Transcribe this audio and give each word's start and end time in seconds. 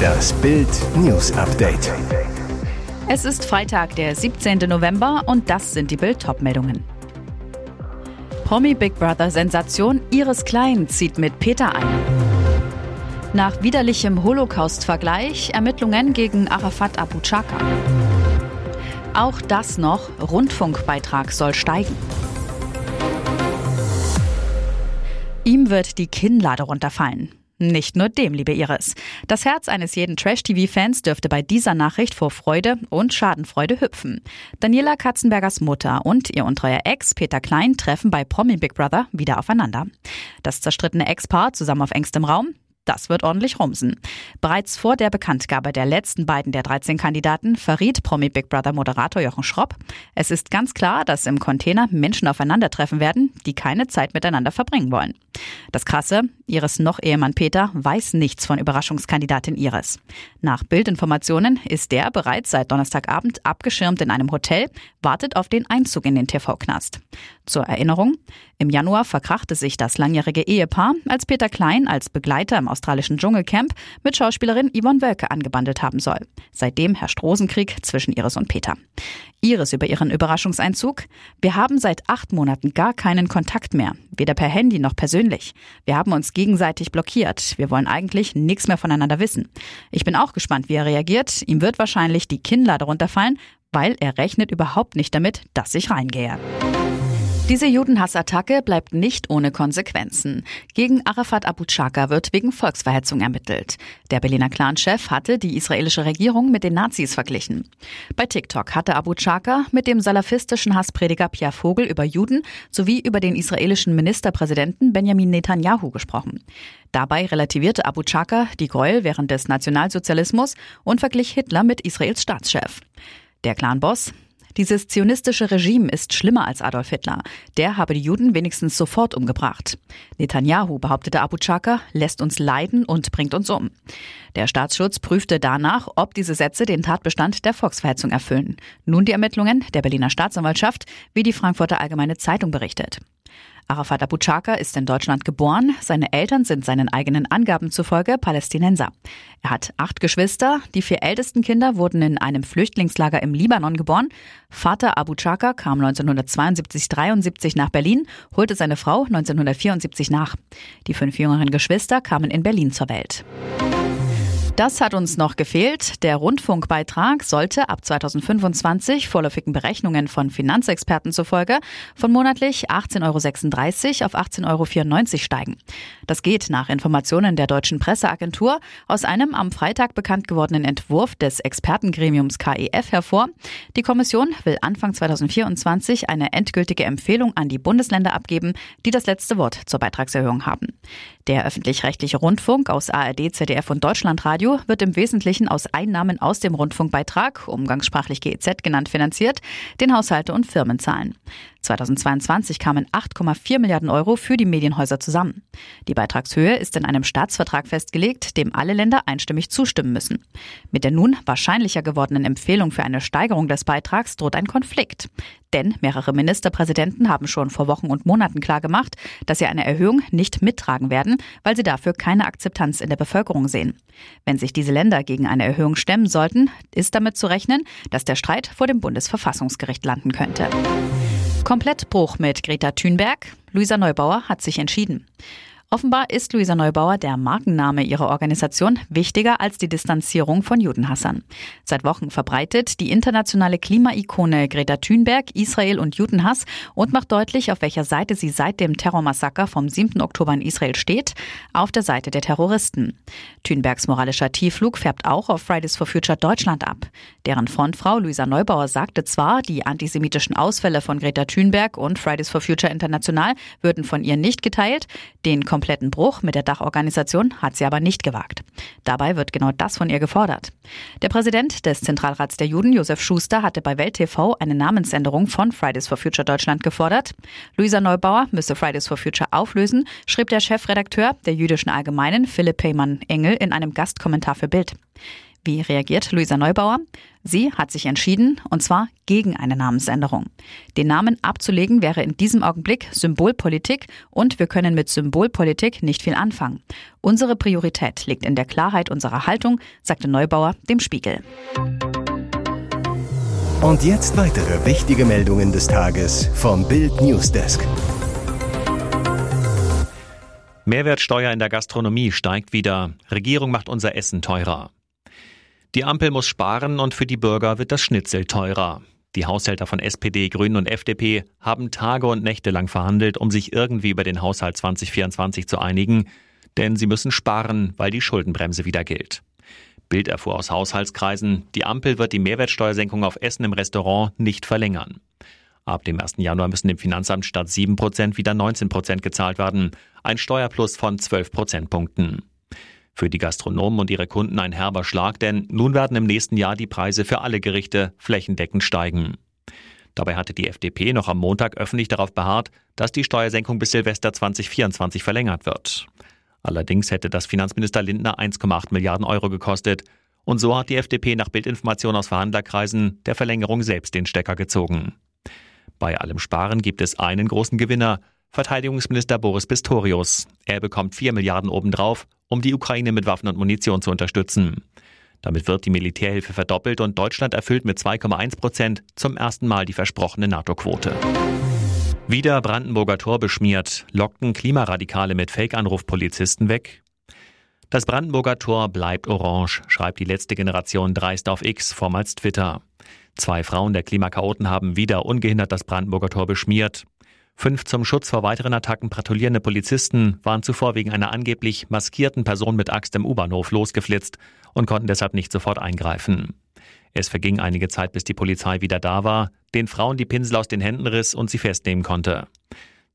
Das 0.00 0.32
Bild 0.34 0.68
News 0.96 1.32
Update. 1.32 1.92
Es 3.08 3.24
ist 3.24 3.44
Freitag, 3.44 3.96
der 3.96 4.14
17. 4.14 4.60
November 4.68 5.22
und 5.26 5.50
das 5.50 5.72
sind 5.72 5.90
die 5.90 5.96
Bild 5.96 6.24
meldungen 6.40 6.84
Promi 8.44 8.74
Big 8.74 8.94
Brother 8.96 9.30
Sensation 9.30 10.00
Iris 10.10 10.44
Klein 10.44 10.88
zieht 10.88 11.18
mit 11.18 11.38
Peter 11.38 11.74
ein. 11.74 11.86
Nach 13.32 13.62
widerlichem 13.62 14.24
Holocaust-Vergleich 14.24 15.50
Ermittlungen 15.54 16.12
gegen 16.12 16.48
Arafat 16.48 16.98
Abu 16.98 17.20
Chaka. 17.20 17.58
Auch 19.14 19.40
das 19.40 19.78
noch, 19.78 20.10
Rundfunkbeitrag 20.20 21.30
soll 21.32 21.54
steigen. 21.54 21.96
Ihm 25.44 25.70
wird 25.70 25.98
die 25.98 26.06
Kinnlade 26.06 26.64
runterfallen. 26.64 27.39
Nicht 27.62 27.94
nur 27.94 28.08
dem, 28.08 28.32
liebe 28.32 28.54
Iris. 28.54 28.94
Das 29.28 29.44
Herz 29.44 29.68
eines 29.68 29.94
jeden 29.94 30.16
Trash-TV-Fans 30.16 31.02
dürfte 31.02 31.28
bei 31.28 31.42
dieser 31.42 31.74
Nachricht 31.74 32.14
vor 32.14 32.30
Freude 32.30 32.78
und 32.88 33.12
Schadenfreude 33.12 33.82
hüpfen. 33.82 34.22
Daniela 34.60 34.96
Katzenbergers 34.96 35.60
Mutter 35.60 36.06
und 36.06 36.34
ihr 36.34 36.46
untreuer 36.46 36.80
Ex 36.84 37.14
Peter 37.14 37.38
Klein 37.38 37.76
treffen 37.76 38.10
bei 38.10 38.24
Promi 38.24 38.56
Big 38.56 38.72
Brother 38.72 39.08
wieder 39.12 39.38
aufeinander. 39.38 39.84
Das 40.42 40.62
zerstrittene 40.62 41.06
Ex-Paar 41.06 41.52
zusammen 41.52 41.82
auf 41.82 41.90
engstem 41.90 42.24
Raum, 42.24 42.54
das 42.84 43.08
wird 43.08 43.22
ordentlich 43.22 43.58
rumsen. 43.58 44.00
Bereits 44.40 44.76
vor 44.76 44.96
der 44.96 45.10
Bekanntgabe 45.10 45.72
der 45.72 45.86
letzten 45.86 46.26
beiden 46.26 46.52
der 46.52 46.62
13 46.62 46.96
Kandidaten 46.96 47.56
verriet 47.56 48.02
Promi 48.02 48.28
Big 48.28 48.48
Brother 48.48 48.72
Moderator 48.72 49.22
Jochen 49.22 49.42
Schropp, 49.42 49.76
es 50.14 50.30
ist 50.30 50.50
ganz 50.50 50.74
klar, 50.74 51.04
dass 51.04 51.26
im 51.26 51.38
Container 51.38 51.86
Menschen 51.90 52.28
aufeinandertreffen 52.28 53.00
werden, 53.00 53.32
die 53.46 53.54
keine 53.54 53.86
Zeit 53.86 54.14
miteinander 54.14 54.50
verbringen 54.50 54.90
wollen. 54.90 55.14
Das 55.72 55.84
Krasse, 55.84 56.22
Iris 56.46 56.78
noch 56.78 56.98
Ehemann 57.02 57.34
Peter 57.34 57.70
weiß 57.74 58.14
nichts 58.14 58.46
von 58.46 58.58
Überraschungskandidatin 58.58 59.56
Iris. 59.56 59.98
Nach 60.40 60.64
Bildinformationen 60.64 61.60
ist 61.64 61.92
der 61.92 62.10
bereits 62.10 62.50
seit 62.50 62.72
Donnerstagabend 62.72 63.44
abgeschirmt 63.46 64.00
in 64.00 64.10
einem 64.10 64.30
Hotel, 64.30 64.68
wartet 65.02 65.36
auf 65.36 65.48
den 65.48 65.68
Einzug 65.70 66.06
in 66.06 66.14
den 66.14 66.26
TV-Knast. 66.26 67.00
Zur 67.46 67.64
Erinnerung, 67.64 68.16
im 68.58 68.70
Januar 68.70 69.04
verkrachte 69.04 69.54
sich 69.54 69.76
das 69.76 69.96
langjährige 69.96 70.42
Ehepaar, 70.42 70.94
als 71.08 71.24
Peter 71.24 71.48
Klein 71.48 71.88
als 71.88 72.10
Begleiter 72.10 72.58
im 72.58 72.68
australischen 72.70 73.18
Dschungelcamp 73.18 73.72
mit 74.02 74.16
Schauspielerin 74.16 74.70
Yvonne 74.70 75.02
Wölke 75.02 75.30
angebandelt 75.30 75.82
haben 75.82 76.00
soll. 76.00 76.18
Seitdem 76.52 76.94
herrscht 76.94 77.22
Rosenkrieg 77.22 77.76
zwischen 77.82 78.12
Iris 78.12 78.36
und 78.36 78.48
Peter. 78.48 78.74
Iris 79.40 79.72
über 79.72 79.86
ihren 79.86 80.10
Überraschungseinzug. 80.10 81.04
Wir 81.40 81.56
haben 81.56 81.78
seit 81.78 82.02
acht 82.08 82.32
Monaten 82.32 82.74
gar 82.74 82.92
keinen 82.92 83.28
Kontakt 83.28 83.74
mehr, 83.74 83.92
weder 84.16 84.34
per 84.34 84.48
Handy 84.48 84.78
noch 84.78 84.94
persönlich. 84.94 85.54
Wir 85.84 85.96
haben 85.96 86.12
uns 86.12 86.32
gegenseitig 86.32 86.92
blockiert. 86.92 87.56
Wir 87.56 87.70
wollen 87.70 87.86
eigentlich 87.86 88.34
nichts 88.34 88.68
mehr 88.68 88.76
voneinander 88.76 89.18
wissen. 89.18 89.48
Ich 89.90 90.04
bin 90.04 90.16
auch 90.16 90.32
gespannt, 90.32 90.68
wie 90.68 90.74
er 90.74 90.86
reagiert. 90.86 91.42
Ihm 91.46 91.60
wird 91.60 91.78
wahrscheinlich 91.78 92.28
die 92.28 92.42
Kinnlade 92.42 92.84
runterfallen, 92.84 93.38
weil 93.72 93.96
er 94.00 94.18
rechnet 94.18 94.50
überhaupt 94.50 94.96
nicht 94.96 95.14
damit, 95.14 95.42
dass 95.54 95.74
ich 95.74 95.90
reingehe. 95.90 96.38
Diese 97.50 97.66
Judenhassattacke 97.66 98.62
bleibt 98.62 98.94
nicht 98.94 99.28
ohne 99.28 99.50
Konsequenzen. 99.50 100.44
Gegen 100.72 101.04
Arafat 101.04 101.46
Abu 101.46 101.64
Chaka 101.64 102.08
wird 102.08 102.32
wegen 102.32 102.52
Volksverhetzung 102.52 103.20
ermittelt. 103.22 103.76
Der 104.12 104.20
Berliner 104.20 104.48
Clan-Chef 104.48 105.10
hatte 105.10 105.36
die 105.36 105.56
israelische 105.56 106.04
Regierung 106.04 106.52
mit 106.52 106.62
den 106.62 106.74
Nazis 106.74 107.12
verglichen. 107.12 107.68
Bei 108.14 108.26
TikTok 108.26 108.76
hatte 108.76 108.94
Abu 108.94 109.14
Chaka 109.14 109.64
mit 109.72 109.88
dem 109.88 110.00
salafistischen 110.00 110.76
Hassprediger 110.76 111.28
Pierre 111.28 111.50
Vogel 111.50 111.86
über 111.86 112.04
Juden 112.04 112.42
sowie 112.70 113.00
über 113.00 113.18
den 113.18 113.34
israelischen 113.34 113.96
Ministerpräsidenten 113.96 114.92
Benjamin 114.92 115.30
Netanyahu 115.30 115.90
gesprochen. 115.90 116.44
Dabei 116.92 117.26
relativierte 117.26 117.84
Abu 117.84 118.04
Chaka 118.04 118.46
die 118.60 118.68
Gräuel 118.68 119.02
während 119.02 119.32
des 119.32 119.48
Nationalsozialismus 119.48 120.54
und 120.84 121.00
verglich 121.00 121.32
Hitler 121.32 121.64
mit 121.64 121.80
Israels 121.80 122.22
Staatschef. 122.22 122.78
Der 123.42 123.56
Clan-Boss 123.56 124.12
dieses 124.56 124.88
zionistische 124.88 125.50
Regime 125.50 125.88
ist 125.88 126.14
schlimmer 126.14 126.46
als 126.46 126.62
Adolf 126.62 126.90
Hitler. 126.90 127.22
Der 127.56 127.76
habe 127.76 127.94
die 127.94 128.00
Juden 128.00 128.34
wenigstens 128.34 128.76
sofort 128.76 129.14
umgebracht. 129.14 129.78
Netanyahu, 130.18 130.78
behauptete 130.78 131.20
Abu 131.20 131.36
Chaka, 131.36 131.80
lässt 131.92 132.22
uns 132.22 132.38
leiden 132.38 132.84
und 132.84 133.12
bringt 133.12 133.34
uns 133.34 133.50
um. 133.50 133.70
Der 134.34 134.46
Staatsschutz 134.46 134.98
prüfte 134.98 135.40
danach, 135.40 135.88
ob 135.96 136.14
diese 136.14 136.34
Sätze 136.34 136.66
den 136.66 136.82
Tatbestand 136.82 137.44
der 137.44 137.54
Volksverhetzung 137.54 138.10
erfüllen. 138.10 138.56
Nun 138.84 139.04
die 139.04 139.12
Ermittlungen 139.12 139.64
der 139.74 139.82
Berliner 139.82 140.10
Staatsanwaltschaft, 140.10 140.86
wie 141.14 141.22
die 141.22 141.32
Frankfurter 141.32 141.80
Allgemeine 141.80 142.16
Zeitung 142.16 142.50
berichtet. 142.50 143.00
Arafat 143.68 144.02
Abu 144.02 144.16
Chaka 144.16 144.54
ist 144.54 144.76
in 144.76 144.86
Deutschland 144.86 145.24
geboren. 145.24 145.74
Seine 145.80 146.12
Eltern 146.12 146.44
sind 146.44 146.64
seinen 146.64 146.88
eigenen 146.88 147.30
Angaben 147.30 147.70
zufolge 147.70 148.18
Palästinenser. 148.18 148.88
Er 149.42 149.50
hat 149.50 149.72
acht 149.76 150.00
Geschwister. 150.00 150.60
Die 150.74 150.82
vier 150.82 151.02
ältesten 151.02 151.42
Kinder 151.42 151.76
wurden 151.76 152.02
in 152.02 152.18
einem 152.18 152.42
Flüchtlingslager 152.42 153.22
im 153.22 153.34
Libanon 153.34 153.76
geboren. 153.76 154.08
Vater 154.48 154.98
Abu 154.98 155.14
Chaka 155.14 155.52
kam 155.52 155.80
1972-73 155.80 157.56
nach 157.56 157.70
Berlin, 157.70 158.06
holte 158.36 158.54
seine 158.54 158.76
Frau 158.76 159.04
1974 159.04 160.10
nach. 160.10 160.36
Die 160.86 160.94
fünf 160.94 161.18
jüngeren 161.18 161.50
Geschwister 161.50 162.00
kamen 162.00 162.30
in 162.30 162.42
Berlin 162.42 162.72
zur 162.72 162.88
Welt. 162.88 163.24
Das 164.60 164.82
hat 164.82 164.92
uns 164.92 165.16
noch 165.16 165.36
gefehlt. 165.36 166.02
Der 166.02 166.16
Rundfunkbeitrag 166.16 167.22
sollte 167.22 167.70
ab 167.70 167.82
2025 167.82 169.08
vorläufigen 169.08 169.54
Berechnungen 169.54 170.06
von 170.06 170.28
Finanzexperten 170.28 171.12
zufolge 171.12 171.60
von 171.94 172.12
monatlich 172.12 172.70
18,36 172.70 174.02
Euro 174.02 174.04
auf 174.04 174.14
18,94 174.14 174.46
Euro 174.50 175.16
steigen. 175.16 175.56
Das 176.06 176.20
geht 176.20 176.50
nach 176.50 176.68
Informationen 176.68 177.36
der 177.36 177.46
deutschen 177.46 177.78
Presseagentur 177.78 178.60
aus 178.86 179.06
einem 179.06 179.34
am 179.34 179.50
Freitag 179.50 179.94
bekannt 179.94 180.28
gewordenen 180.28 180.66
Entwurf 180.66 181.14
des 181.14 181.40
Expertengremiums 181.40 182.36
KEF 182.36 182.92
hervor. 182.92 183.28
Die 183.78 183.82
Kommission 183.82 184.28
will 184.44 184.58
Anfang 184.60 184.92
2024 184.92 186.10
eine 186.10 186.34
endgültige 186.34 186.84
Empfehlung 186.84 187.32
an 187.34 187.48
die 187.48 187.56
Bundesländer 187.56 188.12
abgeben, 188.12 188.52
die 188.84 188.90
das 188.90 189.06
letzte 189.06 189.38
Wort 189.38 189.58
zur 189.64 189.80
Beitragserhöhung 189.80 190.44
haben. 190.44 190.66
Der 191.28 191.46
öffentlich-rechtliche 191.46 192.18
Rundfunk 192.18 192.68
aus 192.68 192.90
ARD, 192.90 193.34
ZDF 193.34 193.70
und 193.70 193.82
Deutschlandradio 193.84 194.49
wird 194.66 194.82
im 194.82 194.96
Wesentlichen 194.96 195.48
aus 195.48 195.66
Einnahmen 195.66 196.20
aus 196.20 196.40
dem 196.40 196.54
Rundfunkbeitrag, 196.54 197.46
umgangssprachlich 197.46 198.20
GEZ 198.20 198.62
genannt, 198.62 198.88
finanziert, 198.88 199.40
den 199.80 199.94
Haushalte 199.94 200.32
und 200.32 200.46
Firmen 200.46 200.78
zahlen. 200.78 201.14
2022 201.62 202.58
kamen 202.58 202.86
8,4 202.86 203.58
Milliarden 203.58 203.90
Euro 203.90 204.16
für 204.16 204.36
die 204.36 204.44
Medienhäuser 204.44 204.98
zusammen. 204.98 205.42
Die 205.88 205.94
Beitragshöhe 205.94 206.56
ist 206.56 206.76
in 206.76 206.84
einem 206.84 207.04
Staatsvertrag 207.04 207.68
festgelegt, 207.68 208.36
dem 208.36 208.54
alle 208.54 208.72
Länder 208.72 209.02
einstimmig 209.06 209.50
zustimmen 209.50 209.92
müssen. 209.92 210.24
Mit 210.70 210.84
der 210.84 210.90
nun 210.90 211.16
wahrscheinlicher 211.26 211.82
gewordenen 211.82 212.24
Empfehlung 212.24 212.70
für 212.70 212.82
eine 212.82 213.00
Steigerung 213.00 213.48
des 213.48 213.64
Beitrags 213.64 214.16
droht 214.16 214.36
ein 214.36 214.46
Konflikt. 214.46 215.08
Denn 215.52 215.74
mehrere 215.80 216.12
Ministerpräsidenten 216.12 217.08
haben 217.08 217.26
schon 217.26 217.50
vor 217.50 217.66
Wochen 217.66 217.88
und 217.88 218.06
Monaten 218.06 218.40
klargemacht, 218.40 218.96
dass 219.26 219.38
sie 219.38 219.46
eine 219.46 219.64
Erhöhung 219.64 220.00
nicht 220.10 220.42
mittragen 220.42 220.90
werden, 220.90 221.16
weil 221.42 221.56
sie 221.56 221.62
dafür 221.62 221.92
keine 221.92 222.26
Akzeptanz 222.26 222.80
in 222.80 222.88
der 222.88 222.96
Bevölkerung 222.96 223.48
sehen. 223.48 223.76
Wenn 224.24 224.38
sich 224.38 224.52
diese 224.52 224.72
Länder 224.72 225.02
gegen 225.02 225.26
eine 225.26 225.44
Erhöhung 225.44 225.76
stemmen 225.76 226.06
sollten, 226.06 226.50
ist 226.74 226.94
damit 226.94 227.16
zu 227.16 227.26
rechnen, 227.26 227.64
dass 227.90 228.04
der 228.04 228.16
Streit 228.16 228.46
vor 228.46 228.66
dem 228.66 228.80
Bundesverfassungsgericht 228.80 229.84
landen 229.84 230.12
könnte. 230.12 230.48
Komplettbruch 231.50 232.20
mit 232.20 232.44
Greta 232.44 232.70
Thunberg. 232.70 233.26
Luisa 233.50 233.76
Neubauer 233.76 234.22
hat 234.28 234.40
sich 234.40 234.60
entschieden. 234.60 235.08
Offenbar 235.72 236.10
ist 236.10 236.32
Luisa 236.32 236.56
Neubauer 236.56 236.98
der 236.98 237.16
Markenname 237.16 237.84
ihrer 237.84 238.08
Organisation 238.08 238.80
wichtiger 238.88 239.40
als 239.40 239.56
die 239.56 239.68
Distanzierung 239.68 240.42
von 240.42 240.60
Judenhassern. 240.60 241.22
Seit 241.62 241.84
Wochen 241.84 242.10
verbreitet 242.10 242.80
die 242.80 242.90
internationale 242.90 243.56
Klimaikone 243.56 244.48
Greta 244.48 244.78
Thunberg 244.78 245.30
Israel 245.36 245.78
und 245.78 245.94
Judenhass 245.94 246.44
und 246.74 246.92
macht 246.92 247.12
deutlich, 247.12 247.52
auf 247.52 247.62
welcher 247.62 247.84
Seite 247.84 248.16
sie 248.16 248.30
seit 248.30 248.58
dem 248.58 248.76
Terrormassaker 248.76 249.46
vom 249.46 249.68
7. 249.68 250.00
Oktober 250.00 250.34
in 250.34 250.42
Israel 250.42 250.74
steht, 250.74 251.14
auf 251.52 251.70
der 251.70 251.84
Seite 251.84 252.10
der 252.10 252.22
Terroristen. 252.22 252.98
Thunbergs 253.44 253.86
moralischer 253.86 254.32
Tiefflug 254.32 254.76
färbt 254.76 255.04
auch 255.04 255.28
auf 255.28 255.40
Fridays 255.40 255.76
for 255.76 255.86
Future 255.86 256.18
Deutschland 256.18 256.66
ab. 256.66 256.78
Deren 257.26 257.46
Frontfrau 257.46 258.00
Luisa 258.00 258.26
Neubauer 258.26 258.66
sagte 258.66 259.04
zwar, 259.04 259.40
die 259.40 259.64
antisemitischen 259.64 260.34
Ausfälle 260.34 260.80
von 260.80 260.98
Greta 260.98 261.26
Thunberg 261.26 261.76
und 261.76 262.00
Fridays 262.00 262.28
for 262.28 262.40
Future 262.40 262.72
International 262.72 263.34
würden 263.62 263.84
von 263.84 264.02
ihr 264.02 264.16
nicht 264.16 264.42
geteilt, 264.42 264.88
den 265.24 265.44
kompletten 265.60 265.90
Bruch 265.90 266.22
mit 266.22 266.34
der 266.34 266.42
Dachorganisation 266.42 267.34
hat 267.42 267.54
sie 267.54 267.66
aber 267.66 267.80
nicht 267.80 268.02
gewagt. 268.02 268.40
Dabei 268.84 269.16
wird 269.16 269.30
genau 269.30 269.52
das 269.52 269.76
von 269.76 269.90
ihr 269.90 270.00
gefordert. 270.00 270.52
Der 271.02 271.10
Präsident 271.10 271.66
des 271.66 271.82
Zentralrats 271.82 272.38
der 272.38 272.46
Juden, 272.46 272.72
Josef 272.72 273.02
Schuster, 273.02 273.42
hatte 273.42 273.60
bei 273.60 273.76
Welt 273.76 273.94
TV 273.94 274.36
eine 274.40 274.54
Namensänderung 274.54 275.26
von 275.26 275.52
Fridays 275.52 275.86
for 275.86 275.98
Future 275.98 276.24
Deutschland 276.24 276.62
gefordert. 276.62 277.14
Luisa 277.58 277.78
Neubauer 277.78 278.26
müsse 278.30 278.56
Fridays 278.56 278.88
for 278.88 278.96
Future 278.96 279.28
auflösen, 279.32 279.86
schrieb 280.06 280.30
der 280.30 280.40
Chefredakteur 280.40 281.14
der 281.26 281.34
Jüdischen 281.34 281.68
Allgemeinen, 281.68 282.26
Philipp 282.26 282.56
Peymann 282.56 283.00
Engel, 283.08 283.34
in 283.34 283.52
einem 283.52 283.74
Gastkommentar 283.74 284.36
für 284.36 284.48
Bild. 284.48 284.72
Wie 285.42 285.62
reagiert 285.62 286.12
Luisa 286.12 286.36
Neubauer? 286.36 286.80
Sie 287.22 287.50
hat 287.52 287.70
sich 287.70 287.86
entschieden, 287.86 288.40
und 288.50 288.62
zwar 288.62 288.88
gegen 289.06 289.36
eine 289.36 289.56
Namensänderung. 289.56 290.26
Den 290.76 290.86
Namen 290.86 291.16
abzulegen 291.22 291.80
wäre 291.80 292.02
in 292.02 292.16
diesem 292.16 292.42
Augenblick 292.42 292.88
Symbolpolitik 292.92 293.86
und 294.10 294.38
wir 294.38 294.46
können 294.46 294.74
mit 294.74 294.90
Symbolpolitik 294.90 295.82
nicht 295.82 296.02
viel 296.02 296.14
anfangen. 296.14 296.62
Unsere 297.00 297.36
Priorität 297.36 298.06
liegt 298.06 298.24
in 298.24 298.34
der 298.34 298.44
Klarheit 298.44 298.90
unserer 298.90 299.26
Haltung, 299.26 299.60
sagte 299.82 300.08
Neubauer 300.08 300.56
dem 300.68 300.78
Spiegel. 300.78 301.22
Und 303.62 303.82
jetzt 303.82 304.16
weitere 304.18 304.64
wichtige 304.66 305.06
Meldungen 305.06 305.52
des 305.52 305.66
Tages 305.66 306.28
vom 306.34 306.68
Bild 306.68 307.00
Newsdesk. 307.00 307.66
Mehrwertsteuer 310.66 311.32
in 311.32 311.38
der 311.38 311.48
Gastronomie 311.48 312.12
steigt 312.12 312.52
wieder. 312.52 312.92
Regierung 313.10 313.50
macht 313.50 313.68
unser 313.68 313.96
Essen 313.96 314.22
teurer. 314.22 314.70
Die 315.76 315.84
Ampel 315.84 316.10
muss 316.10 316.26
sparen 316.26 316.80
und 316.80 316.94
für 316.94 317.06
die 317.06 317.16
Bürger 317.16 317.58
wird 317.58 317.70
das 317.70 317.80
Schnitzel 317.80 318.24
teurer. 318.24 318.82
Die 319.14 319.26
Haushälter 319.26 319.66
von 319.66 319.78
SPD, 319.78 320.28
Grünen 320.28 320.56
und 320.56 320.66
FDP 320.66 321.24
haben 321.38 321.70
Tage 321.70 322.08
und 322.08 322.24
Nächte 322.24 322.50
lang 322.50 322.66
verhandelt, 322.66 323.18
um 323.18 323.30
sich 323.30 323.52
irgendwie 323.52 323.90
über 323.90 324.02
den 324.02 324.20
Haushalt 324.20 324.56
2024 324.56 325.46
zu 325.46 325.60
einigen, 325.60 326.08
denn 326.56 326.74
sie 326.74 326.86
müssen 326.86 327.12
sparen, 327.12 327.72
weil 327.76 327.92
die 327.92 328.00
Schuldenbremse 328.00 328.64
wieder 328.64 328.82
gilt. 328.82 329.22
Bild 329.88 330.08
erfuhr 330.08 330.34
aus 330.36 330.50
Haushaltskreisen, 330.50 331.46
die 331.54 331.64
Ampel 331.64 331.98
wird 331.98 332.12
die 332.12 332.18
Mehrwertsteuersenkung 332.18 333.04
auf 333.04 333.18
Essen 333.20 333.44
im 333.44 333.52
Restaurant 333.52 334.18
nicht 334.18 334.46
verlängern. 334.46 335.00
Ab 335.66 335.84
dem 335.84 336.00
1. 336.00 336.14
Januar 336.16 336.48
müssen 336.48 336.66
dem 336.66 336.78
Finanzamt 336.78 337.24
statt 337.24 337.48
7 337.48 337.76
Prozent 337.76 338.18
wieder 338.18 338.34
19 338.34 338.68
Prozent 338.68 339.02
gezahlt 339.02 339.38
werden, 339.38 339.70
ein 340.02 340.18
Steuerplus 340.18 340.76
von 340.76 340.98
12 340.98 341.30
Prozentpunkten. 341.30 342.22
Für 342.94 343.08
die 343.08 343.18
Gastronomen 343.18 343.80
und 343.80 343.90
ihre 343.90 344.06
Kunden 344.06 344.38
ein 344.38 344.52
herber 344.52 344.84
Schlag, 344.84 345.18
denn 345.18 345.46
nun 345.50 345.74
werden 345.74 345.96
im 345.96 346.04
nächsten 346.04 346.36
Jahr 346.36 346.56
die 346.56 346.66
Preise 346.66 347.04
für 347.04 347.20
alle 347.20 347.40
Gerichte 347.40 347.94
flächendeckend 347.98 348.62
steigen. 348.62 349.16
Dabei 349.94 350.16
hatte 350.16 350.34
die 350.34 350.48
FDP 350.48 350.92
noch 350.92 351.08
am 351.08 351.18
Montag 351.18 351.56
öffentlich 351.56 351.88
darauf 351.88 352.14
beharrt, 352.14 352.50
dass 352.76 352.92
die 352.92 353.04
Steuersenkung 353.04 353.58
bis 353.58 353.72
Silvester 353.72 354.12
2024 354.12 355.02
verlängert 355.02 355.46
wird. 355.46 355.86
Allerdings 356.42 356.90
hätte 356.90 357.10
das 357.10 357.26
Finanzminister 357.26 357.82
Lindner 357.82 358.18
1,8 358.18 358.68
Milliarden 358.70 359.04
Euro 359.04 359.28
gekostet. 359.28 359.82
Und 360.24 360.38
so 360.38 360.56
hat 360.56 360.68
die 360.68 360.76
FDP 360.76 361.16
nach 361.16 361.28
Bildinformation 361.28 361.96
aus 361.96 362.08
Verhandlerkreisen 362.08 363.02
der 363.04 363.14
Verlängerung 363.14 363.62
selbst 363.62 363.94
den 363.94 364.06
Stecker 364.06 364.36
gezogen. 364.36 364.94
Bei 365.78 365.98
allem 365.98 366.18
Sparen 366.18 366.62
gibt 366.62 366.80
es 366.82 366.98
einen 366.98 367.28
großen 367.28 367.58
Gewinner, 367.58 368.00
Verteidigungsminister 368.30 369.18
Boris 369.18 369.46
Pistorius. 369.46 370.28
Er 370.44 370.60
bekommt 370.60 370.94
4 370.94 371.12
Milliarden 371.12 371.50
obendrauf, 371.50 372.06
um 372.30 372.40
die 372.40 372.54
Ukraine 372.54 372.92
mit 372.92 373.04
Waffen 373.04 373.28
und 373.28 373.36
Munition 373.36 373.82
zu 373.82 373.90
unterstützen. 373.90 374.64
Damit 375.20 375.46
wird 375.46 375.66
die 375.66 375.70
Militärhilfe 375.70 376.32
verdoppelt 376.32 376.80
und 376.80 376.98
Deutschland 376.98 377.34
erfüllt 377.34 377.66
mit 377.66 377.78
2,1 377.78 378.40
Prozent 378.40 378.82
zum 378.94 379.18
ersten 379.18 379.46
Mal 379.46 379.66
die 379.66 379.74
versprochene 379.74 380.28
NATO-Quote. 380.28 380.94
Wieder 382.08 382.40
Brandenburger 382.40 382.96
Tor 382.96 383.18
beschmiert, 383.18 383.84
lockten 383.92 384.32
Klimaradikale 384.32 385.14
mit 385.14 385.30
Fake-Anruf 385.30 385.86
Polizisten 385.86 386.48
weg. 386.48 386.82
Das 387.68 387.84
Brandenburger 387.84 388.38
Tor 388.38 388.68
bleibt 388.68 389.06
orange, 389.06 389.62
schreibt 389.68 390.00
die 390.00 390.04
letzte 390.04 390.34
Generation 390.34 390.94
dreist 390.94 391.28
auf 391.28 391.44
X, 391.44 391.72
vormals 391.72 392.14
Twitter. 392.14 392.62
Zwei 393.16 393.44
Frauen 393.44 393.74
der 393.74 393.82
Klimakaoten 393.82 394.48
haben 394.48 394.76
wieder 394.76 395.04
ungehindert 395.04 395.52
das 395.52 395.62
Brandenburger 395.62 396.08
Tor 396.08 396.26
beschmiert. 396.26 396.84
Fünf 397.40 397.64
zum 397.64 397.86
Schutz 397.86 398.10
vor 398.10 398.22
weiteren 398.22 398.52
Attacken 398.52 398.90
patrouillierende 398.90 399.40
Polizisten 399.40 400.20
waren 400.22 400.42
zuvor 400.42 400.74
wegen 400.74 400.90
einer 400.90 401.10
angeblich 401.14 401.70
maskierten 401.70 402.22
Person 402.22 402.54
mit 402.54 402.70
Axt 402.70 402.94
im 402.96 403.06
U-Bahnhof 403.06 403.50
losgeflitzt 403.50 404.18
und 404.52 404.66
konnten 404.66 404.88
deshalb 404.88 405.14
nicht 405.14 405.32
sofort 405.32 405.58
eingreifen. 405.58 406.34
Es 406.92 407.08
verging 407.08 407.40
einige 407.40 407.68
Zeit, 407.68 407.92
bis 407.92 408.04
die 408.04 408.12
Polizei 408.12 408.60
wieder 408.60 408.78
da 408.78 409.04
war, 409.04 409.30
den 409.54 409.68
Frauen 409.68 409.96
die 409.96 410.04
Pinsel 410.04 410.36
aus 410.36 410.48
den 410.48 410.60
Händen 410.60 410.86
riss 410.86 411.14
und 411.14 411.30
sie 411.30 411.38
festnehmen 411.38 411.82
konnte. 411.82 412.28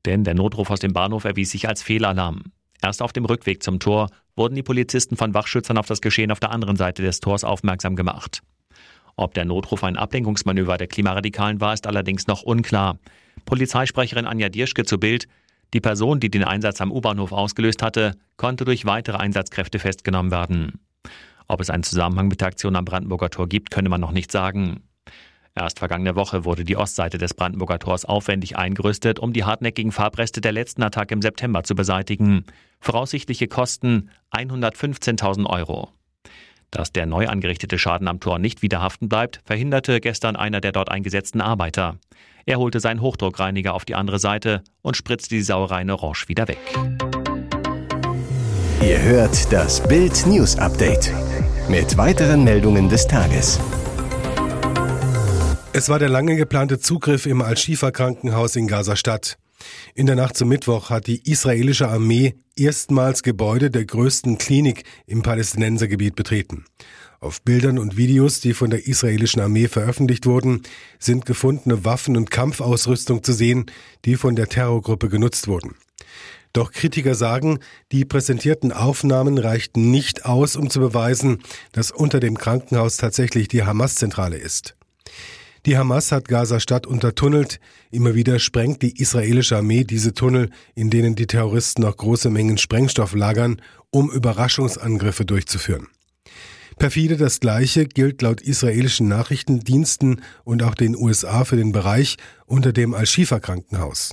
Denn 0.04 0.22
der 0.22 0.34
Notruf 0.34 0.70
aus 0.70 0.78
dem 0.78 0.92
Bahnhof 0.92 1.24
erwies 1.24 1.50
sich 1.50 1.66
als 1.66 1.82
Fehlalarm. 1.82 2.44
Erst 2.80 3.02
auf 3.02 3.12
dem 3.12 3.24
Rückweg 3.24 3.64
zum 3.64 3.80
Tor 3.80 4.10
wurden 4.36 4.54
die 4.54 4.62
Polizisten 4.62 5.16
von 5.16 5.34
Wachschützern 5.34 5.76
auf 5.76 5.86
das 5.86 6.00
Geschehen 6.00 6.30
auf 6.30 6.38
der 6.38 6.52
anderen 6.52 6.76
Seite 6.76 7.02
des 7.02 7.18
Tors 7.18 7.42
aufmerksam 7.42 7.96
gemacht. 7.96 8.42
Ob 9.16 9.34
der 9.34 9.44
Notruf 9.44 9.82
ein 9.82 9.96
Ablenkungsmanöver 9.96 10.76
der 10.76 10.86
Klimaradikalen 10.86 11.60
war, 11.60 11.74
ist 11.74 11.88
allerdings 11.88 12.28
noch 12.28 12.42
unklar. 12.42 13.00
Polizeisprecherin 13.46 14.26
Anja 14.26 14.50
Dirschke 14.50 14.84
zu 14.84 14.98
Bild. 14.98 15.26
Die 15.72 15.80
Person, 15.80 16.20
die 16.20 16.30
den 16.30 16.44
Einsatz 16.44 16.80
am 16.80 16.92
U-Bahnhof 16.92 17.32
ausgelöst 17.32 17.82
hatte, 17.82 18.12
konnte 18.36 18.64
durch 18.64 18.84
weitere 18.84 19.16
Einsatzkräfte 19.16 19.78
festgenommen 19.78 20.30
werden. 20.30 20.80
Ob 21.48 21.60
es 21.60 21.70
einen 21.70 21.82
Zusammenhang 21.82 22.28
mit 22.28 22.40
der 22.40 22.48
Aktion 22.48 22.76
am 22.76 22.84
Brandenburger 22.84 23.30
Tor 23.30 23.48
gibt, 23.48 23.70
könne 23.70 23.88
man 23.88 24.00
noch 24.00 24.12
nicht 24.12 24.30
sagen. 24.30 24.82
Erst 25.54 25.78
vergangene 25.78 26.16
Woche 26.16 26.44
wurde 26.44 26.64
die 26.64 26.76
Ostseite 26.76 27.16
des 27.16 27.32
Brandenburger 27.32 27.78
Tors 27.78 28.04
aufwendig 28.04 28.58
eingerüstet, 28.58 29.18
um 29.18 29.32
die 29.32 29.44
hartnäckigen 29.44 29.90
Farbreste 29.90 30.42
der 30.42 30.52
letzten 30.52 30.82
Attacke 30.82 31.14
im 31.14 31.22
September 31.22 31.62
zu 31.64 31.74
beseitigen. 31.74 32.44
Voraussichtliche 32.80 33.48
Kosten 33.48 34.10
115.000 34.32 35.46
Euro. 35.46 35.88
Dass 36.70 36.92
der 36.92 37.06
neu 37.06 37.28
angerichtete 37.28 37.78
Schaden 37.78 38.08
am 38.08 38.20
Tor 38.20 38.38
nicht 38.38 38.62
wieder 38.62 38.82
haften 38.82 39.08
bleibt, 39.08 39.40
verhinderte 39.44 40.00
gestern 40.00 40.36
einer 40.36 40.60
der 40.60 40.72
dort 40.72 40.90
eingesetzten 40.90 41.40
Arbeiter. 41.40 41.98
Er 42.44 42.58
holte 42.58 42.80
seinen 42.80 43.00
Hochdruckreiniger 43.00 43.74
auf 43.74 43.84
die 43.84 43.94
andere 43.94 44.18
Seite 44.18 44.62
und 44.82 44.96
spritzte 44.96 45.34
die 45.34 45.42
Sauerei 45.42 45.84
orange 45.90 46.28
wieder 46.28 46.48
weg. 46.48 46.58
Ihr 48.82 49.02
hört 49.02 49.52
das 49.52 49.86
Bild 49.88 50.26
News 50.26 50.56
Update 50.56 51.12
mit 51.68 51.96
weiteren 51.96 52.44
Meldungen 52.44 52.88
des 52.88 53.06
Tages. 53.06 53.58
Es 55.72 55.88
war 55.88 55.98
der 55.98 56.08
lange 56.08 56.36
geplante 56.36 56.78
Zugriff 56.78 57.26
im 57.26 57.42
Al-Shifa-Krankenhaus 57.42 58.56
in 58.56 58.68
Gaza-Stadt. 58.68 59.38
In 59.94 60.06
der 60.06 60.16
Nacht 60.16 60.36
zum 60.36 60.48
Mittwoch 60.48 60.90
hat 60.90 61.06
die 61.06 61.30
israelische 61.30 61.88
Armee 61.88 62.36
erstmals 62.56 63.22
Gebäude 63.22 63.70
der 63.70 63.84
größten 63.84 64.38
Klinik 64.38 64.84
im 65.06 65.22
Palästinensergebiet 65.22 66.16
betreten. 66.16 66.64
Auf 67.20 67.42
Bildern 67.42 67.78
und 67.78 67.96
Videos, 67.96 68.40
die 68.40 68.54
von 68.54 68.70
der 68.70 68.86
israelischen 68.86 69.40
Armee 69.40 69.68
veröffentlicht 69.68 70.26
wurden, 70.26 70.62
sind 70.98 71.26
gefundene 71.26 71.84
Waffen 71.84 72.16
und 72.16 72.30
Kampfausrüstung 72.30 73.22
zu 73.22 73.32
sehen, 73.32 73.66
die 74.04 74.16
von 74.16 74.36
der 74.36 74.48
Terrorgruppe 74.48 75.08
genutzt 75.08 75.48
wurden. 75.48 75.74
Doch 76.52 76.72
Kritiker 76.72 77.14
sagen, 77.14 77.58
die 77.92 78.04
präsentierten 78.04 78.72
Aufnahmen 78.72 79.36
reichten 79.36 79.90
nicht 79.90 80.24
aus, 80.24 80.56
um 80.56 80.70
zu 80.70 80.80
beweisen, 80.80 81.42
dass 81.72 81.90
unter 81.90 82.20
dem 82.20 82.38
Krankenhaus 82.38 82.96
tatsächlich 82.96 83.48
die 83.48 83.64
Hamas-Zentrale 83.64 84.36
ist. 84.38 84.76
Die 85.66 85.76
Hamas 85.76 86.12
hat 86.12 86.28
Gaza-Stadt 86.28 86.86
untertunnelt. 86.86 87.58
Immer 87.90 88.14
wieder 88.14 88.38
sprengt 88.38 88.82
die 88.82 89.00
israelische 89.00 89.56
Armee 89.56 89.82
diese 89.82 90.14
Tunnel, 90.14 90.50
in 90.76 90.90
denen 90.90 91.16
die 91.16 91.26
Terroristen 91.26 91.82
noch 91.82 91.96
große 91.96 92.30
Mengen 92.30 92.56
Sprengstoff 92.56 93.16
lagern, 93.16 93.60
um 93.90 94.08
Überraschungsangriffe 94.08 95.24
durchzuführen. 95.24 95.88
Perfide 96.78 97.16
das 97.16 97.40
Gleiche 97.40 97.86
gilt 97.86 98.22
laut 98.22 98.40
israelischen 98.40 99.08
Nachrichtendiensten 99.08 100.22
und 100.44 100.62
auch 100.62 100.76
den 100.76 100.94
USA 100.94 101.44
für 101.44 101.56
den 101.56 101.72
Bereich 101.72 102.16
unter 102.44 102.72
dem 102.72 102.94
Al-Shifa-Krankenhaus. 102.94 104.12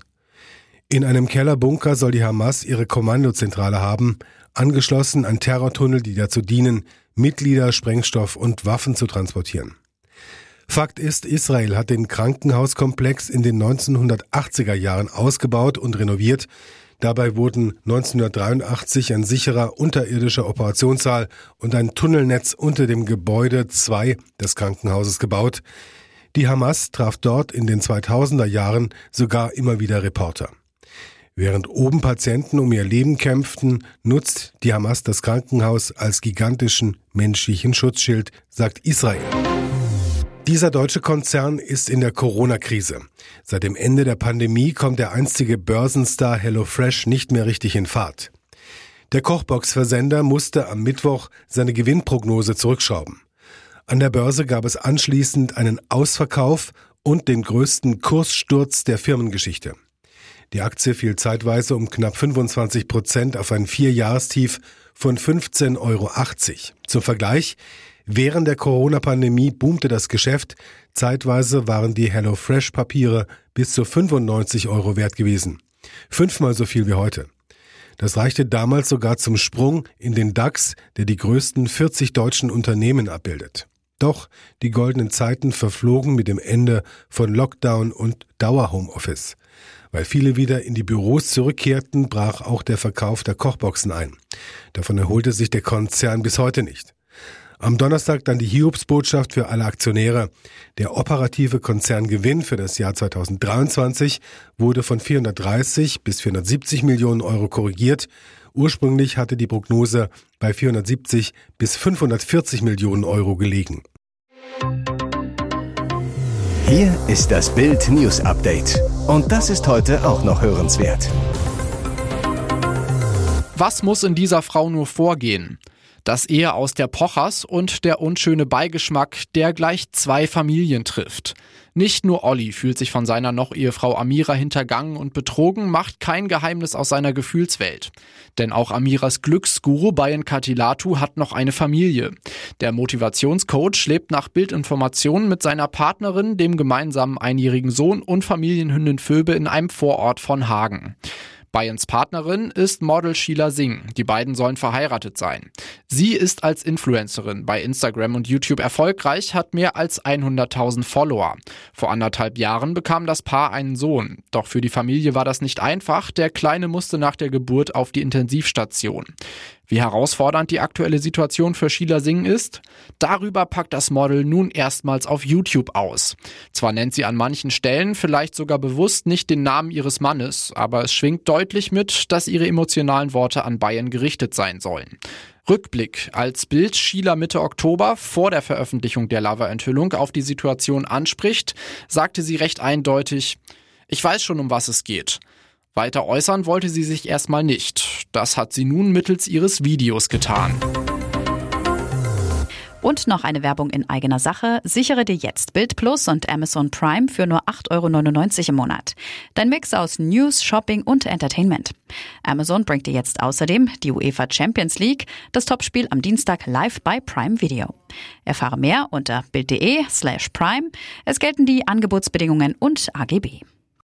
In 0.90 1.06
einem 1.06 1.28
Kellerbunker 1.28 1.96
soll 1.96 2.12
die 2.12 2.24
Hamas 2.24 2.64
ihre 2.64 2.88
Kommandozentrale 2.88 3.80
haben, 3.80 4.18
angeschlossen 4.56 5.24
an 5.24 5.40
Terrortunnel, 5.40 6.02
die 6.02 6.16
dazu 6.16 6.42
dienen, 6.42 6.86
Mitglieder, 7.14 7.72
Sprengstoff 7.72 8.38
und 8.38 8.66
Waffen 8.66 8.96
zu 8.96 9.06
transportieren. 9.06 9.76
Fakt 10.68 11.00
ist, 11.00 11.26
Israel 11.26 11.78
hat 11.78 11.90
den 11.90 12.08
Krankenhauskomplex 12.08 13.30
in 13.30 13.44
den 13.44 13.62
1980er 13.62 14.74
Jahren 14.74 15.10
ausgebaut 15.10 15.78
und 15.78 15.98
renoviert. 15.98 16.48
Dabei 17.00 17.36
wurden 17.36 17.74
1983 17.86 19.14
ein 19.14 19.24
sicherer 19.24 19.78
unterirdischer 19.78 20.48
Operationssaal 20.48 21.28
und 21.58 21.76
ein 21.76 21.96
Tunnelnetz 21.96 22.54
unter 22.54 22.88
dem 22.88 23.06
Gebäude 23.06 23.68
2 23.68 24.18
des 24.40 24.56
Krankenhauses 24.56 25.20
gebaut. 25.20 25.64
Die 26.36 26.48
Hamas 26.48 26.92
traf 26.92 27.18
dort 27.18 27.52
in 27.52 27.68
den 27.68 27.82
2000er 27.82 28.46
Jahren 28.46 28.90
sogar 29.12 29.54
immer 29.54 29.80
wieder 29.80 30.02
Reporter. 30.02 30.50
Während 31.36 31.68
oben 31.68 32.00
Patienten 32.00 32.60
um 32.60 32.72
ihr 32.72 32.84
Leben 32.84 33.18
kämpften, 33.18 33.84
nutzt 34.04 34.54
die 34.64 34.74
Hamas 34.74 35.04
das 35.04 35.22
Krankenhaus 35.22 35.92
als 35.92 36.22
gigantischen 36.22 36.98
menschlichen 37.12 37.74
Schutzschild, 37.74 38.32
sagt 38.50 38.80
Israel. 38.80 39.22
Dieser 40.48 40.72
deutsche 40.72 41.00
Konzern 41.00 41.58
ist 41.58 41.90
in 41.90 42.02
der 42.02 42.12
Corona-Krise. 42.12 43.00
Seit 43.46 43.64
dem 43.64 43.78
Ende 43.78 44.04
der 44.04 44.18
Pandemie 44.18 44.74
kommt 44.74 45.00
der 45.00 45.14
einstige 45.14 45.58
Börsenstar 45.58 46.38
HelloFresh 46.38 47.08
nicht 47.08 47.32
mehr 47.32 47.46
richtig 47.46 47.78
in 47.78 47.86
Fahrt. 47.86 48.30
Der 49.14 49.22
Kochbox-Versender 49.22 50.22
musste 50.22 50.68
am 50.68 50.84
Mittwoch 50.84 51.30
seine 51.48 51.72
Gewinnprognose 51.72 52.56
zurückschrauben. 52.56 53.22
An 53.86 54.02
der 54.02 54.10
Börse 54.10 54.46
gab 54.46 54.66
es 54.66 54.76
anschließend 54.76 55.56
einen 55.56 55.80
Ausverkauf 55.88 56.74
und 57.04 57.30
den 57.30 57.44
größten 57.44 58.02
Kurssturz 58.02 58.84
der 58.84 58.98
Firmengeschichte. 58.98 59.76
Die 60.52 60.62
Aktie 60.62 60.94
fiel 60.94 61.16
zeitweise 61.16 61.74
um 61.74 61.90
knapp 61.90 62.18
25 62.18 62.90
Prozent 62.90 63.38
auf 63.38 63.54
ein 63.54 63.66
Vierjahrestief 63.66 64.60
von 64.94 65.18
15,80 65.18 65.78
Euro. 65.80 66.12
Zum 66.86 67.02
Vergleich, 67.02 67.56
Während 68.06 68.48
der 68.48 68.58
Corona-Pandemie 68.58 69.52
boomte 69.52 69.88
das 69.88 70.10
Geschäft. 70.10 70.56
Zeitweise 70.94 71.68
waren 71.68 71.94
die 71.94 72.12
HelloFresh-Papiere 72.12 73.28
bis 73.54 73.72
zu 73.74 73.86
95 73.86 74.68
Euro 74.68 74.98
wert 74.98 75.16
gewesen. 75.16 75.62
Fünfmal 76.10 76.54
so 76.54 76.66
viel 76.66 76.86
wie 76.88 76.94
heute. 76.94 77.28
Das 77.98 78.18
reichte 78.18 78.46
damals 78.46 78.90
sogar 78.90 79.18
zum 79.18 79.38
Sprung 79.38 79.88
in 79.98 80.14
den 80.14 80.34
DAX, 80.34 80.76
der 80.98 81.06
die 81.06 81.16
größten 81.16 81.68
40 81.68 82.12
deutschen 82.12 82.52
Unternehmen 82.52 83.08
abbildet. 83.08 83.68
Doch 84.00 84.28
die 84.62 84.72
goldenen 84.72 85.10
Zeiten 85.10 85.54
verflogen 85.54 86.16
mit 86.16 86.28
dem 86.28 86.40
Ende 86.40 86.84
von 87.10 87.34
Lockdown 87.34 87.94
und 87.94 88.26
Dauerhomeoffice. 88.38 89.38
Weil 89.92 90.04
viele 90.04 90.36
wieder 90.36 90.64
in 90.64 90.74
die 90.74 90.84
Büros 90.84 91.28
zurückkehrten, 91.28 92.10
brach 92.10 92.42
auch 92.42 92.64
der 92.64 92.78
Verkauf 92.78 93.24
der 93.24 93.36
Kochboxen 93.36 93.92
ein. 93.92 94.18
Davon 94.74 94.98
erholte 94.98 95.32
sich 95.32 95.52
der 95.52 95.62
Konzern 95.62 96.24
bis 96.24 96.40
heute 96.40 96.64
nicht. 96.64 96.94
Am 97.64 97.78
Donnerstag 97.78 98.26
dann 98.26 98.40
die 98.40 98.46
Hiobsbotschaft 98.46 99.32
für 99.32 99.48
alle 99.48 99.64
Aktionäre. 99.64 100.30
Der 100.78 100.98
operative 100.98 101.62
Konzerngewinn 101.62 102.42
für 102.42 102.58
das 102.58 102.78
Jahr 102.78 102.94
2023 102.94 104.20
wurde 104.58 104.84
von 104.84 105.00
430 105.00 106.04
bis 106.04 106.20
470 106.20 106.84
Millionen 106.84 107.22
Euro 107.22 107.48
korrigiert. 107.48 108.10
Ursprünglich 108.54 109.16
hatte 109.16 109.38
die 109.38 109.48
Prognose 109.48 110.10
bei 110.40 110.54
470 110.54 111.32
bis 111.58 111.78
540 111.78 112.64
Millionen 112.64 113.06
Euro 113.06 113.38
gelegen. 113.38 113.84
Hier 116.68 116.94
ist 117.08 117.32
das 117.32 117.56
Bild 117.56 117.88
News 117.88 118.20
Update. 118.20 118.78
Und 119.08 119.32
das 119.32 119.50
ist 119.50 119.70
heute 119.70 120.06
auch 120.06 120.26
noch 120.26 120.42
hörenswert. 120.42 121.10
Was 123.56 123.84
muss 123.84 124.04
in 124.04 124.16
dieser 124.16 124.42
Frau 124.42 124.70
nur 124.70 124.86
vorgehen? 124.86 125.60
Das 126.04 126.26
Ehe 126.26 126.54
aus 126.54 126.74
der 126.74 126.88
Pochers 126.88 127.46
und 127.46 127.86
der 127.86 128.02
unschöne 128.02 128.46
Beigeschmack, 128.46 129.24
der 129.36 129.54
gleich 129.54 129.90
zwei 129.94 130.28
Familien 130.28 130.84
trifft. 130.84 131.34
Nicht 131.76 132.06
nur 132.06 132.26
Olli 132.26 132.52
fühlt 132.52 132.78
sich 132.78 132.92
von 132.92 133.06
seiner 133.06 133.32
Noch-Ehefrau 133.32 133.96
Amira 133.96 134.34
hintergangen 134.34 134.98
und 134.98 135.14
betrogen, 135.14 135.70
macht 135.70 136.02
kein 136.02 136.28
Geheimnis 136.28 136.76
aus 136.76 136.90
seiner 136.90 137.14
Gefühlswelt. 137.14 137.92
Denn 138.38 138.52
auch 138.52 138.70
Amiras 138.70 139.22
Glücksguru 139.22 139.94
Bayan 139.94 140.26
Katilatu 140.26 141.00
hat 141.00 141.16
noch 141.16 141.32
eine 141.32 141.54
Familie. 141.54 142.12
Der 142.60 142.74
Motivationscoach 142.74 143.88
lebt 143.88 144.12
nach 144.12 144.28
Bildinformationen 144.28 145.30
mit 145.30 145.42
seiner 145.42 145.70
Partnerin, 145.70 146.36
dem 146.36 146.58
gemeinsamen 146.58 147.18
einjährigen 147.18 147.72
Sohn 147.72 148.02
und 148.02 148.26
Familienhündin 148.26 149.00
Phoebe 149.00 149.32
in 149.32 149.48
einem 149.48 149.70
Vorort 149.70 150.20
von 150.20 150.50
Hagen. 150.50 150.98
Bayens 151.54 151.86
Partnerin 151.86 152.50
ist 152.50 152.82
Model 152.82 153.14
Sheila 153.14 153.52
Singh. 153.52 153.84
Die 153.96 154.04
beiden 154.04 154.34
sollen 154.34 154.58
verheiratet 154.58 155.20
sein. 155.20 155.52
Sie 155.88 156.14
ist 156.14 156.44
als 156.44 156.64
Influencerin 156.64 157.46
bei 157.46 157.62
Instagram 157.62 158.16
und 158.16 158.28
YouTube 158.28 158.60
erfolgreich, 158.60 159.36
hat 159.36 159.54
mehr 159.54 159.76
als 159.76 160.04
100.000 160.04 160.84
Follower. 160.84 161.38
Vor 161.72 161.92
anderthalb 161.92 162.40
Jahren 162.40 162.74
bekam 162.74 163.06
das 163.06 163.22
Paar 163.22 163.54
einen 163.54 163.76
Sohn. 163.76 164.24
Doch 164.32 164.48
für 164.48 164.62
die 164.62 164.70
Familie 164.70 165.14
war 165.14 165.26
das 165.26 165.42
nicht 165.42 165.60
einfach. 165.60 166.10
Der 166.10 166.32
Kleine 166.32 166.68
musste 166.68 166.98
nach 166.98 167.16
der 167.16 167.30
Geburt 167.30 167.76
auf 167.76 167.92
die 167.92 168.02
Intensivstation. 168.02 169.06
Wie 169.68 169.82
herausfordernd 169.82 170.52
die 170.52 170.60
aktuelle 170.60 171.00
Situation 171.00 171.56
für 171.56 171.70
Sheila 171.70 172.02
Singh 172.02 172.30
ist? 172.30 172.62
Darüber 173.00 173.46
packt 173.46 173.74
das 173.74 173.92
Model 173.92 174.26
nun 174.26 174.52
erstmals 174.52 175.08
auf 175.08 175.26
YouTube 175.26 175.76
aus. 175.76 176.18
Zwar 176.52 176.74
nennt 176.74 176.94
sie 176.94 177.06
an 177.06 177.16
manchen 177.16 177.50
Stellen 177.50 177.96
vielleicht 177.96 178.36
sogar 178.36 178.60
bewusst 178.60 179.06
nicht 179.06 179.30
den 179.30 179.42
Namen 179.42 179.72
ihres 179.72 180.02
Mannes, 180.02 180.52
aber 180.54 180.84
es 180.84 180.94
schwingt 180.94 181.30
deutlich 181.30 181.72
mit, 181.72 182.12
dass 182.12 182.28
ihre 182.28 182.46
emotionalen 182.46 183.14
Worte 183.14 183.46
an 183.46 183.58
Bayern 183.58 183.90
gerichtet 183.90 184.34
sein 184.34 184.60
sollen. 184.60 185.00
Rückblick. 185.50 186.10
Als 186.14 186.46
Bild 186.46 186.76
Sheila 186.76 187.16
Mitte 187.16 187.42
Oktober 187.42 187.98
vor 187.98 188.32
der 188.32 188.42
Veröffentlichung 188.42 189.10
der 189.10 189.22
Lava-Enthüllung 189.22 189.94
auf 189.94 190.12
die 190.12 190.22
Situation 190.22 190.86
anspricht, 190.86 191.54
sagte 191.88 192.22
sie 192.22 192.36
recht 192.36 192.60
eindeutig, 192.60 193.38
ich 193.88 194.04
weiß 194.04 194.24
schon, 194.24 194.40
um 194.40 194.50
was 194.50 194.68
es 194.68 194.84
geht. 194.84 195.20
Weiter 195.76 196.06
äußern 196.06 196.46
wollte 196.46 196.70
sie 196.70 196.84
sich 196.84 197.10
erstmal 197.10 197.44
nicht. 197.44 198.06
Das 198.12 198.38
hat 198.38 198.54
sie 198.54 198.64
nun 198.64 198.92
mittels 198.92 199.28
ihres 199.28 199.64
Videos 199.64 200.08
getan. 200.08 200.54
Und 202.84 203.08
noch 203.08 203.24
eine 203.24 203.42
Werbung 203.42 203.72
in 203.72 203.90
eigener 203.90 204.20
Sache. 204.20 204.60
Sichere 204.64 205.04
dir 205.04 205.16
jetzt 205.16 205.54
Bild 205.54 205.76
Plus 205.76 206.08
und 206.10 206.30
Amazon 206.30 206.70
Prime 206.70 207.08
für 207.08 207.26
nur 207.26 207.40
8,99 207.46 207.72
Euro 207.72 208.50
im 208.50 208.56
Monat. 208.56 208.94
Dein 209.34 209.50
Mix 209.50 209.74
aus 209.74 209.98
News, 209.98 210.44
Shopping 210.44 210.84
und 210.84 211.08
Entertainment. 211.08 211.72
Amazon 212.22 212.66
bringt 212.66 212.86
dir 212.86 212.94
jetzt 212.94 213.24
außerdem 213.24 213.70
die 213.82 213.94
UEFA 213.94 214.28
Champions 214.30 214.78
League, 214.78 215.08
das 215.32 215.46
Topspiel 215.46 215.88
am 215.90 216.04
Dienstag 216.04 216.46
live 216.46 216.82
bei 216.82 217.00
Prime 217.00 217.42
Video. 217.42 217.74
Erfahre 218.26 218.58
mehr 218.60 218.90
unter 218.92 219.24
bild.de 219.32 219.86
slash 219.90 220.30
prime. 220.34 220.70
Es 221.06 221.20
gelten 221.20 221.48
die 221.48 221.68
Angebotsbedingungen 221.68 222.54
und 222.60 222.90
AGB. 222.94 223.40